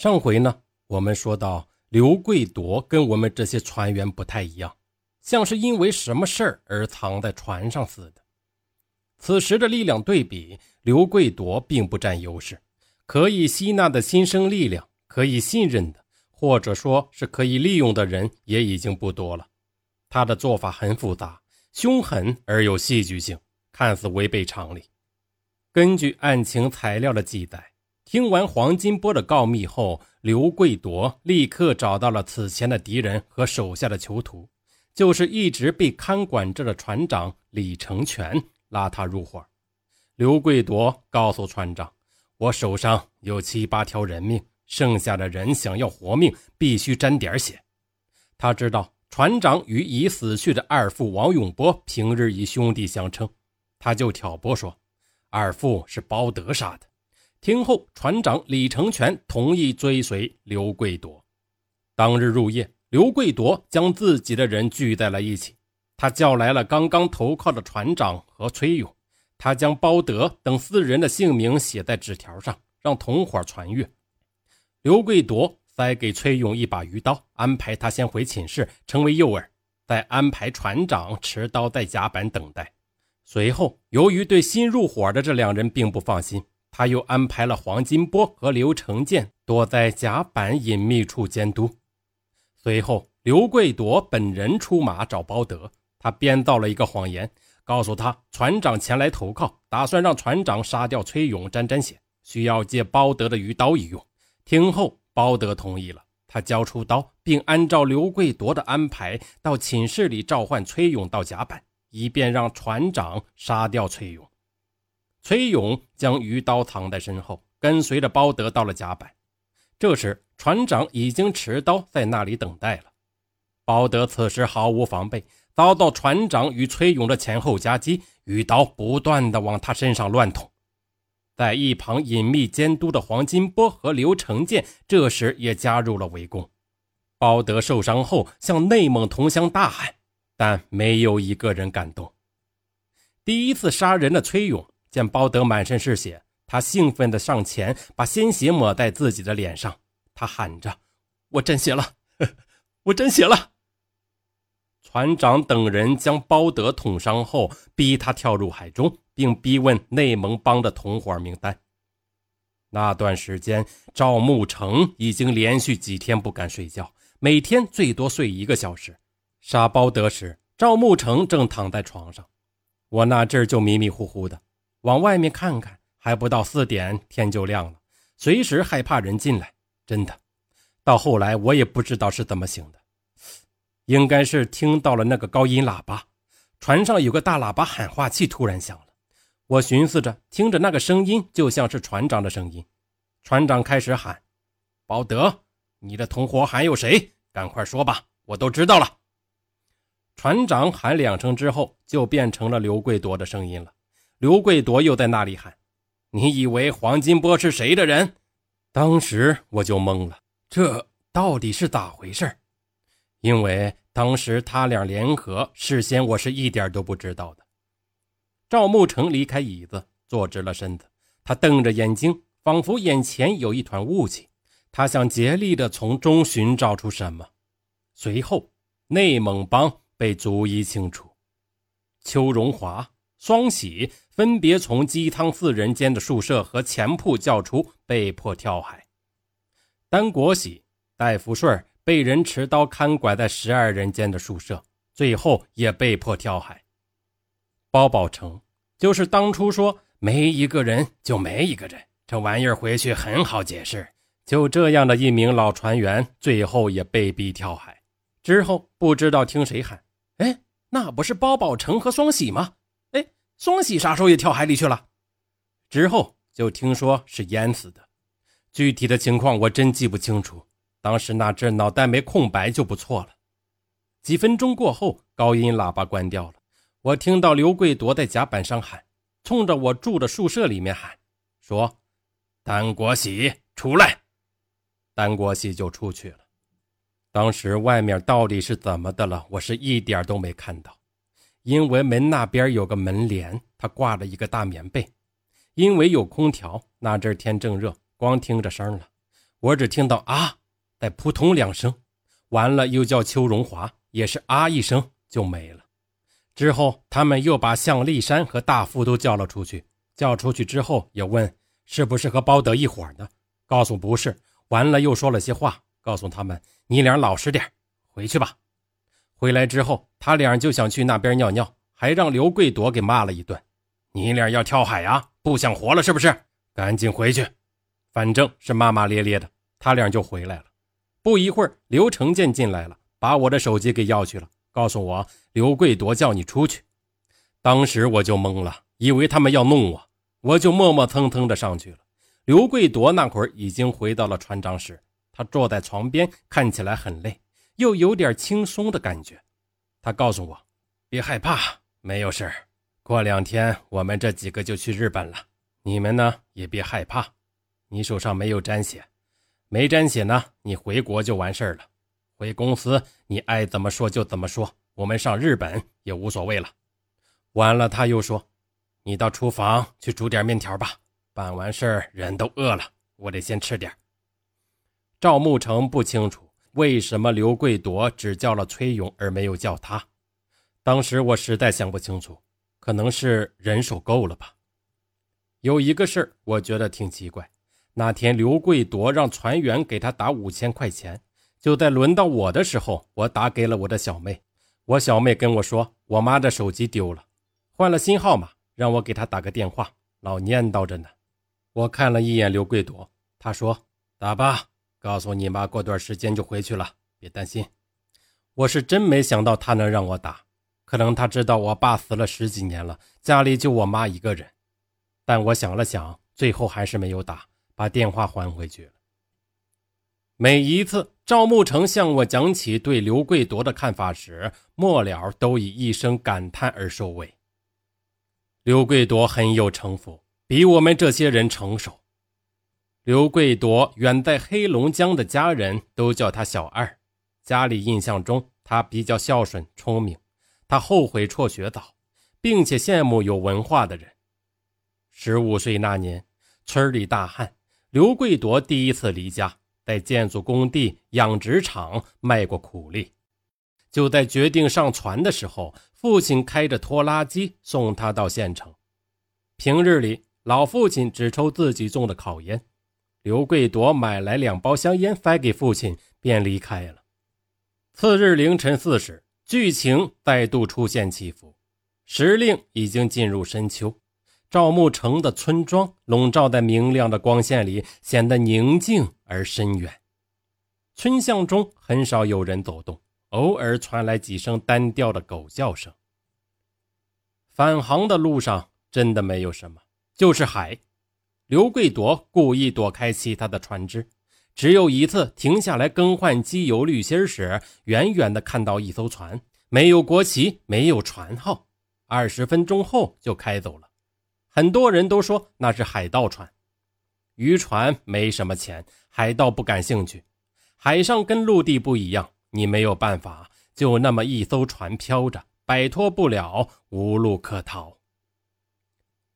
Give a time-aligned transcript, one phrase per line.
[0.00, 4.74] 上回呢，我们说到刘贵铎跟我们这些船员不太一样，
[5.20, 8.22] 像是因为什么事儿而藏在船上似的。
[9.18, 12.58] 此时的力量对比，刘贵铎并不占优势，
[13.04, 19.46] 可以吸纳的新生力量，可以信任的，或者说是可以利用的人也已经不多了。
[20.08, 21.38] 他的做法很复杂、
[21.74, 23.38] 凶狠而有戏剧性，
[23.70, 24.82] 看似违背常理。
[25.70, 27.69] 根据案情材料的记载。
[28.10, 34.48] 听完黄金波的告密后，刘贵铎立刻找到了此前的敌人和手下的囚徒，
[34.92, 39.46] 就是一直被看管着的船长李成全，拉他入伙。
[40.16, 41.88] 刘贵铎告诉船长
[42.36, 47.62] ：“我手上有七八条人命，剩下的人想要活命，必须沾点血。”
[48.36, 53.30] 他知道船长与已死去的二副王永波平日以兄弟相称，
[53.78, 54.76] 他就挑拨说
[55.30, 56.86] ：“二副是包德杀的。”
[57.40, 61.24] 听后，船长李成全同意追随刘贵铎。
[61.96, 65.56] 当日入夜，刘贵铎将自己的人聚在了一起。
[65.96, 68.94] 他叫来了刚刚投靠的船长和崔勇。
[69.38, 73.90] 他将包德等四人的姓名写在纸条上，让同伙传阅。
[74.82, 79.42] 刘贵铎塞给崔勇一把鱼刀，安排他先回寝室成为诱饵，
[79.86, 82.74] 再安排船长持刀在甲板等待。
[83.24, 86.44] 随后，由于对新入伙的这两人并不放心。
[86.70, 91.70] 他又安排了黄金波和刘成建躲在甲板隐秘处监督。
[92.56, 97.30] 随后，刘贵铎本人出马找包德，他编造了一个谎言，
[97.64, 104.06] 告诉他船长前来投靠，打算让船长杀掉崔勇沾沾血，需要借包德的鱼刀一用。
[104.44, 114.29] 听后，包德同意了，他交出刀，并按照刘贵铎的安排到寝室里召唤崔勇到甲板，以便让船长杀掉崔勇。
[115.22, 119.10] 崔勇将鱼刀藏在身后，跟随着包德到了甲板。
[119.78, 122.84] 这时，船长已经持刀在那里等待了。
[123.64, 130.50] 包德此时毫无防备，遭到船长与崔勇的前后夹击，鱼刀不断的往他身上乱捅。
[131.36, 136.50] 在一旁隐秘监督的黄金波和刘成建这时也加入了围攻。
[137.18, 139.94] 包德受伤后向内蒙同乡大喊，
[140.36, 142.12] 但没有一个人敢动。
[143.24, 144.69] 第一次杀人的崔勇。
[144.90, 149.80] 见包德满身是血，他兴奋地上前，把鲜血抹在自己的脸上。
[150.14, 150.78] 他喊着
[151.30, 151.94] ：“我沾血了，
[152.84, 153.52] 我沾血了！”
[154.82, 161.60] 船长等人将包德捅伤后，逼他跳入海中，并逼问内蒙帮的同伙名单。
[162.70, 163.64] 那段时间，
[163.94, 168.96] 赵慕成已经连续几天不敢睡觉，每天最多睡一个小时。
[169.40, 172.26] 杀包德时，赵慕成正躺在床上，
[172.88, 174.40] 我那阵儿就迷迷糊糊的。
[174.82, 177.78] 往外面看看，还不到四点，天就亮了。
[178.16, 179.52] 随时害怕人进来，
[179.86, 180.18] 真的。
[180.82, 182.80] 到后来，我也不知道是怎么醒的，
[183.84, 186.04] 应该是听到了那个高音喇叭，
[186.58, 188.86] 船上有个大喇叭喊话器突然响了。
[189.46, 192.64] 我寻思着，听着那个声音就像是船长的声音。
[193.22, 194.22] 船长开始喊
[194.86, 195.42] ：“包德，
[195.78, 197.12] 你的同伙还有谁？
[197.32, 198.96] 赶快说吧，我都知道了。”
[200.16, 203.72] 船长喊两声之后，就变成了刘贵铎的声音了。
[204.20, 205.56] 刘贵夺又在那里喊
[206.12, 208.16] ：“你以为黄金波是谁的人？”
[208.70, 210.18] 当时我就懵了，
[210.50, 212.30] 这到底是咋回事？
[213.22, 217.46] 因为当时他俩联合，事先我是一点都不知道的。
[218.50, 220.84] 赵慕成离开椅子，坐直了身子，
[221.24, 224.28] 他瞪着眼睛，仿佛眼前有一团雾气，
[224.70, 227.26] 他想竭力的从中寻找出什么。
[227.94, 228.50] 随后，
[228.88, 231.08] 内蒙帮被逐一清除，
[232.04, 232.86] 邱荣华。
[233.18, 238.84] 双喜分别从鸡汤四人间的宿舍和前铺叫出，被迫跳海。
[239.88, 240.62] 单国喜、
[240.94, 246.62] 戴福顺被人持刀看管在十二人间的宿舍，最后也被迫跳海。
[247.70, 248.38] 包宝成
[248.76, 253.88] 就是当初说没一个人就没一个人，这玩意儿回去很好解释。
[254.26, 257.80] 就这样的一名老船员，最后也被逼跳海。
[258.22, 259.82] 之后不知道听谁喊
[260.18, 262.52] ：“哎，那不是包宝成和双喜吗？”
[263.40, 264.88] 双喜啥时候也跳海里去了？
[265.70, 267.88] 之后就听说是淹死的，
[268.52, 270.46] 具体的情况我真记不清楚。
[270.82, 273.14] 当时那阵脑袋没空白就不错了。
[274.02, 276.34] 几分钟过后，高音喇叭关掉了，
[276.82, 278.84] 我听到刘贵夺在甲板上喊，
[279.24, 280.98] 冲着我住的宿舍里面喊，
[281.40, 281.80] 说
[282.44, 284.02] ：“单国喜出来。”
[284.94, 286.18] 单国喜就出去了。
[287.10, 289.26] 当时外面到底是怎么的了？
[289.30, 290.76] 我是一点都没看到。
[291.42, 294.86] 因为门那边有个门帘，他挂了一个大棉被。
[295.54, 298.88] 因为有空调，那阵天正热，光听着声了。
[299.40, 300.36] 我只听到啊，
[300.78, 301.74] 再扑通两声，
[302.28, 305.64] 完了又叫邱荣华，也是啊一声就没了。
[306.34, 309.64] 之后他们又把向立山和大富都叫了出去，
[309.96, 311.34] 叫出去之后也问
[311.66, 313.08] 是不是和包德一伙的，
[313.46, 314.16] 告诉不是。
[314.48, 317.44] 完了又说了些话，告诉他们你俩老实点，
[317.90, 318.36] 回去吧。
[319.20, 323.38] 回来之后，他俩就想去那边尿尿，还让刘贵夺给骂了一顿。
[323.92, 325.10] 你俩要跳海呀？
[325.20, 326.22] 不想活了是不是？
[326.54, 327.26] 赶紧回去！
[327.92, 329.28] 反正是骂骂咧咧的，
[329.58, 330.44] 他俩就回来了。
[331.02, 336.62] 不一会儿，刘成建进来了，把我的手机给要去了，告诉我刘贵夺叫你出去。
[337.42, 339.82] 当时我就懵了，以为他们要弄我，
[340.22, 341.78] 我就磨磨蹭蹭的上去了。
[342.24, 344.82] 刘贵夺那会儿已经回到了船长室，
[345.12, 347.20] 他坐在床边，看起来很累，
[347.60, 349.22] 又有点轻松的感觉。
[349.82, 350.46] 他告诉我
[350.88, 352.34] ：“别害怕，没有事儿。”
[352.82, 355.18] 过两天我们这几个就去日本了，
[355.62, 357.06] 你们呢也别害怕。
[357.68, 358.82] 你手上没有沾血，
[359.48, 361.66] 没沾血呢，你回国就完事儿了。
[362.16, 366.48] 回公司你爱怎么说就怎么说，我们上日本也无所谓了。
[367.32, 368.26] 完了，他又说
[368.84, 370.72] ：“你到厨房去煮点面条吧。
[371.12, 372.64] 办完事儿人都饿了，
[372.96, 373.70] 我得先吃点。”
[374.98, 379.84] 赵慕成不清楚为什么刘贵夺只叫了崔勇而没有叫他，
[380.62, 382.18] 当时我实在想不清楚。
[382.62, 384.34] 可能是人手够了吧。
[385.40, 387.30] 有一个事儿，我觉得挺奇怪。
[387.72, 391.00] 那天刘贵夺让船员给他打五千块钱，
[391.40, 394.22] 就在轮到我的时候，我打给了我的小妹。
[394.66, 397.06] 我小妹跟我说，我妈的手机丢了，
[397.52, 400.86] 换了新号码，让我给她打个电话，老念叨着呢。
[401.54, 403.66] 我看了一眼刘贵夺，他说
[403.98, 404.49] ：“打吧，
[404.80, 407.46] 告诉你妈，过段时间就回去了，别担心。”
[408.34, 410.22] 我是真没想到他能让我打。
[410.64, 414.30] 可能他知道我爸死了十几年了，家里就我妈一个人。
[415.04, 418.72] 但我想了想，最后还是没有打，把电话还回去了。
[420.16, 427.14] 每一次赵慕成向我讲起对刘贵夺的看法时，末了都以一声感叹而收尾。
[428.44, 431.80] 刘贵夺很有城府，比我们这些人成熟。
[432.90, 436.78] 刘贵夺远在黑龙江的家人都叫他小二，
[437.22, 439.96] 家里印象中他比较孝顺、聪明。
[440.48, 441.76] 他后悔辍学早，
[442.20, 443.92] 并且羡慕有文化的人。
[444.90, 446.04] 十五岁那年，
[446.44, 447.32] 村里大旱，
[447.70, 452.94] 刘贵夺第一次离家，在建筑工地、养殖场卖过苦力。
[453.70, 458.52] 就在决定上船的时候，父亲开着拖拉机送他到县城。
[459.36, 462.44] 平日里，老父亲只抽自己种的烤烟。
[463.02, 466.82] 刘贵夺买来两包香烟，塞给父亲，便离开了。
[467.72, 469.04] 次日凌晨四时。
[469.26, 471.36] 剧情再度出现起伏，
[471.86, 473.80] 时令已经进入深秋，
[474.28, 479.72] 赵牧城的村庄笼罩在明亮的光线里，显得宁静而深远。
[480.74, 485.72] 村巷中很少有人走动，偶尔传来几声单调的狗叫声。
[487.28, 489.60] 返航的路上真的没有什么，
[489.94, 490.58] 就是海。
[491.30, 493.88] 刘贵夺故意躲开其他的船只。
[494.34, 501.46] 只有一次停下来更换机油滤芯时，远远的看到一艘船，没有国旗，没有船号。
[501.86, 503.68] 二十分钟后就开走了。
[504.28, 506.28] 很多人都说那是海盗船。
[507.14, 510.02] 渔船没什么钱，海盗不感兴趣。
[510.56, 517.78] 海上跟陆地不一样，你没有办法，就那么一艘船飘着，摆脱不了，无路可逃。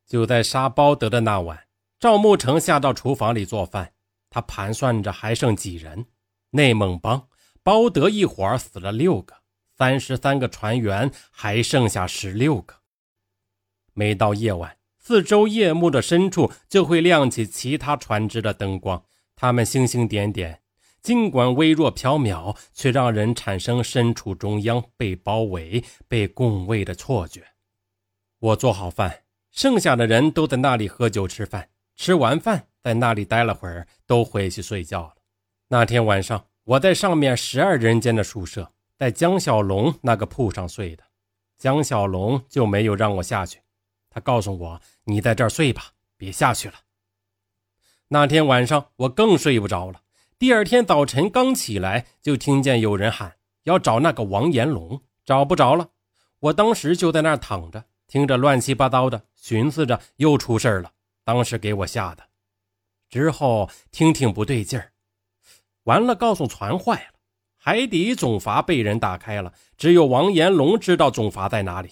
[0.06, 1.63] 就在杀包德的那晚，
[2.04, 3.94] 赵慕成下到厨房里做饭。
[4.28, 6.04] 他盘算着还剩几人，
[6.50, 7.28] 内蒙帮
[7.62, 9.37] 包德一伙死了六个，
[9.78, 12.75] 三十三个船员还剩下十六个。
[13.94, 19.02] 每到夜晚，四周夜幕的深处就会亮起其他船只的灯光，
[19.34, 20.61] 他们星星点点，
[21.00, 27.42] 尽管微弱缥缈，却让人产生身处中央、被包围、被共卫的错觉。
[28.40, 32.68] 我做好饭，剩下的人都在那里喝酒吃饭，吃完饭。
[32.82, 35.14] 在那里待了会儿，都回去睡觉了。
[35.68, 41.02] 那天晚上，我在上面十二人间的宿舍，在江小龙那个铺上睡的。
[41.56, 43.58] 江小龙就没有让我下去，
[44.10, 46.74] 他告诉我：“你在这儿睡吧，别下去了。”
[48.08, 50.02] 那天晚上我更睡不着了。
[50.38, 55.88] 第二天早晨刚起来，就听见有人喊要找那个王延龙，找不着了。
[56.40, 60.90] 我当时就在那儿躺着，听着乱七八糟的，寻思着又出事了。
[61.25, 62.23] 当时给我吓的。
[63.09, 64.93] 之后听听不对劲儿，
[65.85, 67.19] 完了告诉船坏了，
[67.57, 71.90] 海底总阀被人打开了，只有王延龙知道总阀在哪里。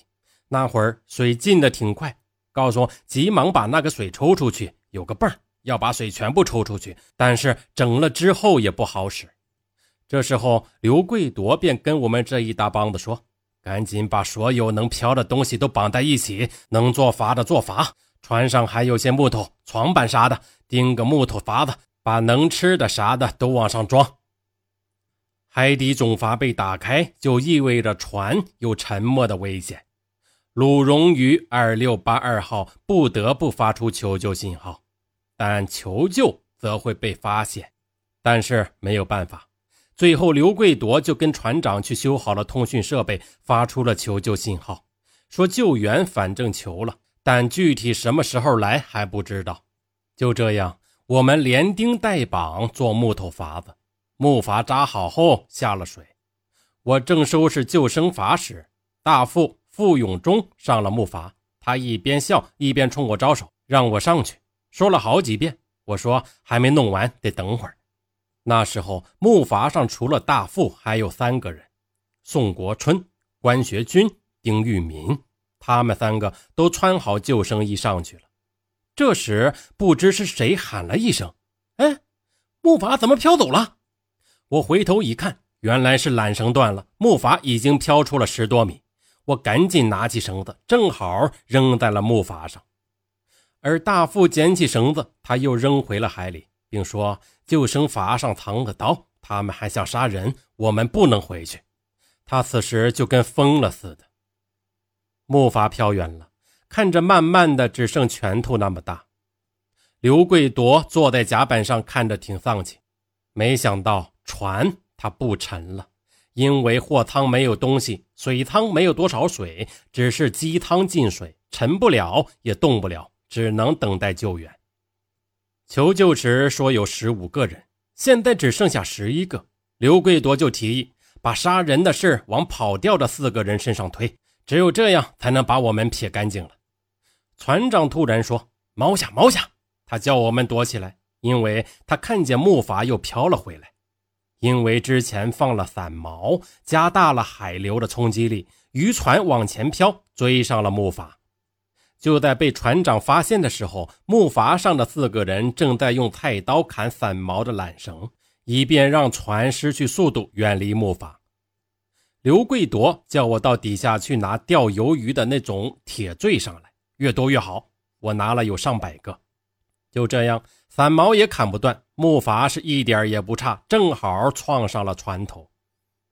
[0.49, 2.17] 那会儿水进的挺快，
[2.53, 5.31] 告诉急忙把那个水抽出去，有个泵
[5.63, 9.29] 要把水全部抽出去，但是整了之后也不好使。
[10.09, 13.25] 这时候，刘贵夺便跟我们这一大帮子说
[13.63, 17.89] ：“赶紧把所有能漂的东西都绑在一起，能做筏的做筏，
[18.23, 24.19] 船上还有些木头、床板啥的，钉个木头筏子，把能吃的啥的都往上装。”
[25.55, 29.85] 海底总阀被打开，就意味着船有沉没的危险。
[30.55, 34.83] 鲁荣于二六八二号不得不发出求救信号，
[35.37, 37.73] 但求救则会被发现。
[38.23, 39.49] 但是没有办法。
[39.95, 44.87] 最后，刘贵铎就跟船长去修好了通讯设备，发出了求救信号，
[45.29, 49.65] 说救援反正求了，但具体什么时候来还不知道。
[50.17, 53.75] 就这样，我们连钉带绑做木头筏子，
[54.17, 56.05] 木筏扎好后下了水。
[56.83, 58.67] 我正收拾救生筏时，
[59.03, 64.39] 大副傅永忠上了木筏，他一边笑一边冲我招手，让我上去，
[64.71, 65.59] 说了好几遍。
[65.85, 67.77] 我说还没弄完，得等会儿。
[68.45, 71.65] 那时候木筏上除了大副，还有三个人：
[72.23, 73.05] 宋国春、
[73.41, 74.09] 关学军、
[74.43, 75.19] 丁玉民。
[75.65, 78.23] 他们三个都穿好救生衣上去了。
[78.97, 81.33] 这时不知是谁喊了一声
[81.79, 82.01] ：“哎，
[82.61, 83.77] 木筏怎么飘走了？”
[84.51, 88.83] 我回头一看，原来是缆绳断了，木筏已经飘出了十多米。
[89.27, 92.61] 我赶紧拿起绳子，正好扔在了木筏上。
[93.61, 96.49] 而大副捡起绳子，他又扔回了海里。
[96.69, 101.61] 并说：“救生筏上藏了刀，他们还想杀人，我们不能回去。”
[102.25, 104.05] 他此时就跟疯了似的。
[105.33, 106.29] 木筏飘远了，
[106.69, 109.07] 看着慢慢的只剩拳头那么大。
[110.01, 112.77] 刘贵铎坐在甲板上看着挺丧气，
[113.33, 115.89] 没想到船它不沉了，
[116.35, 124.55] 因为货舱没有东西，水舱没有多少水，只是机舱进水，沉不了也动不了，只能等待救援。
[125.67, 129.47] 求救时说有十五个人，现在只剩下十一个。
[129.79, 134.15] 刘贵铎就提议把杀人的事往跑掉的四个人身上推，
[134.53, 136.51] 只有这样才能把我们撇干净了。
[137.39, 139.49] 船长突然说：“猫下，猫下！”
[139.89, 143.73] 他叫我们躲起来，因为他看见木筏又飘了回来。
[144.41, 151.09] 因为之前放了伞锚，加大了海流的冲击力，渔船往前飘，追上了木筏。
[151.99, 158.11] 就在被船长发现的时候，木筏上的四个人正在用菜刀砍伞锚的缆绳，
[158.45, 161.11] 以便让船失去速度，远离木筏。
[162.23, 167.69] 刘贵铎叫我到底下去拿钓鱿鱼的那种铁坠上来，越多越好。
[167.99, 169.19] 我拿了有上百个。
[169.91, 175.51] 就这样，伞锚也砍不断，木筏是一点也不差，正好撞上了船头。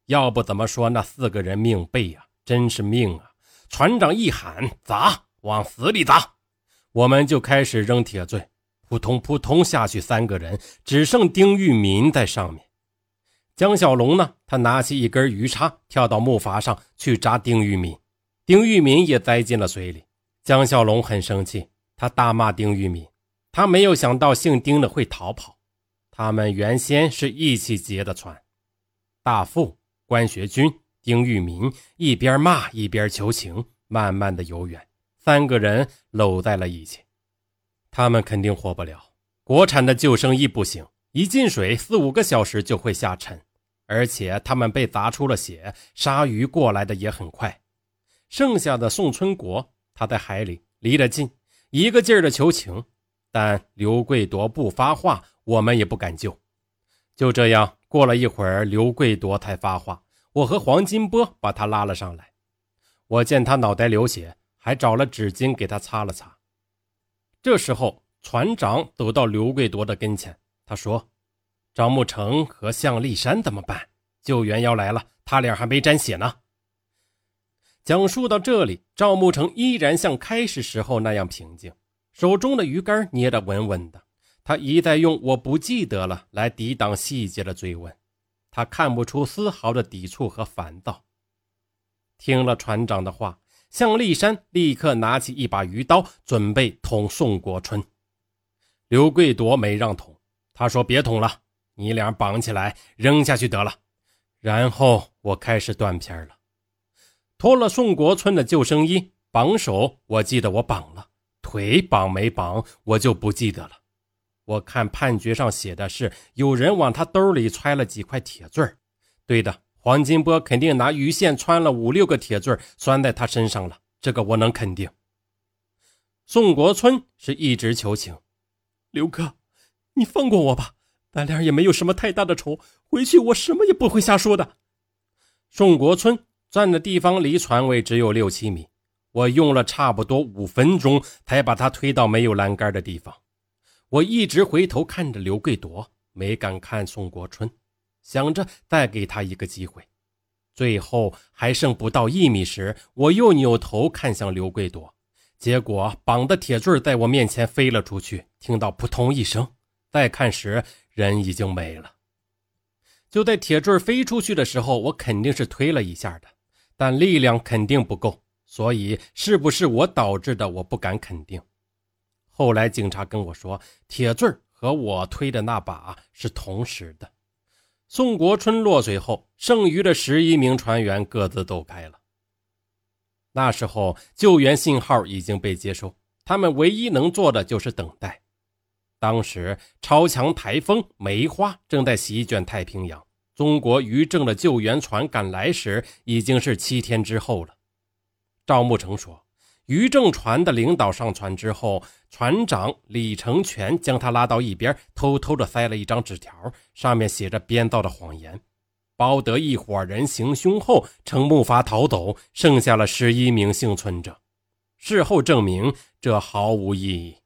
[0.06, 2.24] 要不怎么说那四个人命背呀？
[2.44, 3.30] 真是命啊！
[3.68, 5.22] 船长一喊砸。
[5.42, 6.34] 往死里砸！
[6.92, 8.46] 我们就开始扔铁坠，
[8.86, 12.62] 扑通扑通下去，三个人只剩丁玉民在上面。
[13.60, 14.36] 江小龙呢？
[14.46, 17.94] 他拿起一根鱼叉，跳到木筏上去扎丁玉民。
[18.46, 20.02] 丁玉民也栽进了水里。
[20.42, 23.06] 江小龙很生气，他大骂丁玉民。
[23.52, 25.58] 他没有想到姓丁的会逃跑。
[26.10, 28.34] 他们原先是一起劫的船。
[29.22, 29.76] 大副
[30.06, 34.88] 关学军、丁玉民一边骂一边求情，慢慢的游远。
[35.18, 37.00] 三个人搂在了一起，
[37.90, 39.10] 他们肯定活不了。
[39.44, 43.38] 国产的救生衣不行，一进水四五个小时就会下沉，
[43.90, 47.60] 而且他们被砸出了血，鲨鱼过来的也很快。
[48.28, 51.28] 剩下的宋春国，他在海里离得近，
[51.70, 52.84] 一个劲儿的求情，
[53.32, 56.38] 但刘贵夺不发话，我们也不敢救。
[57.16, 60.04] 就这样过了一会儿，刘贵夺才发话，
[60.34, 62.32] 我和黄金波把他拉了上来。
[63.08, 64.36] 我见他脑袋流血。
[64.62, 66.36] 还找了纸巾给他擦了擦。
[67.42, 71.08] 这时候，船长走到刘贵夺的跟前，他说
[71.74, 73.88] ：“赵木成和向立山怎么办？
[74.22, 76.36] 救援要来了，他俩还没沾血呢。”
[77.84, 81.72] 讲述到这里，赵木成依然像开始时候那样平静，
[82.12, 84.02] 手中的鱼竿捏得稳稳的。
[84.44, 87.94] 他一再用“我不记得了”来抵挡细节的追问，
[88.50, 91.04] 他看不出丝毫的抵触和烦躁。
[92.18, 93.38] 听了船长的话。
[93.70, 97.80] 向立山立刻拿起一把鱼刀，准备捅宋国春。
[98.88, 100.18] 刘贵夺没让捅，
[100.52, 101.42] 他说：“别捅了，
[101.80, 103.74] 你俩绑起来扔下去得了。”
[104.38, 106.36] 然后我开始断片了，
[107.38, 111.08] 脱了宋国春的救生衣，绑手我记得我绑了，
[111.42, 113.72] 腿绑没绑我就不记得了。
[114.44, 118.66] 我看判决上写的是有人往他兜里揣了几块铁坠
[119.26, 119.62] 对的。
[119.82, 124.90] 黄金波肯定拿鱼线穿了五六个铁坠拴在他身上了，这个我能肯定。
[126.26, 128.18] 宋国春是一直求情，
[128.90, 129.36] 刘哥，
[129.94, 130.74] 你放过我吧，
[131.12, 134.56] 咱俩也没有什么太大的仇，回去我什么也不会瞎说的。
[135.50, 136.18] 宋国春
[136.50, 138.68] 站的地方离船尾只有六七米，
[139.12, 143.14] 我用了差不多五分钟才把他推到没有栏杆的地方。
[143.88, 147.50] 我一直回头看着刘贵夺，没敢看宋国春，
[148.02, 149.82] 想着再给他一个机会。
[150.54, 154.94] 最后还剩不到一米时，我又扭头看向刘贵夺。
[155.38, 159.48] 结果绑的铁坠在我面前飞了出去，听到扑通一声，
[159.90, 161.92] 再看时人已经没了。
[163.10, 166.28] 就在铁坠飞出去的时候，我肯定是推了一下的，
[166.76, 171.40] 但力量肯定不够，所以是不是我导致的，我不敢肯定。
[172.30, 177.10] 后来警察跟我说，铁坠和我推的那把是同时的。
[177.88, 181.98] 宋国春落水后，剩余的十一名船员各自走开了。
[183.32, 185.92] 那时候救援信号已经被接收，
[186.24, 188.22] 他们唯一能做的就是等待。
[189.00, 193.02] 当时超强台风梅花正在席卷太平洋，
[193.34, 197.54] 中国渔政的救援船赶来时已经是七天之后了。
[198.46, 199.24] 赵木成说，
[199.64, 208.38] 渔政船的领导上船之后，船长李成全将他拉到一边，偷偷的塞了一张纸条，上面写着编造的谎言。
[208.96, 214.20] 包得一伙人行凶后乘木筏逃走，剩下了十一名幸存者。
[214.76, 217.19] 事后证明，这毫无意义。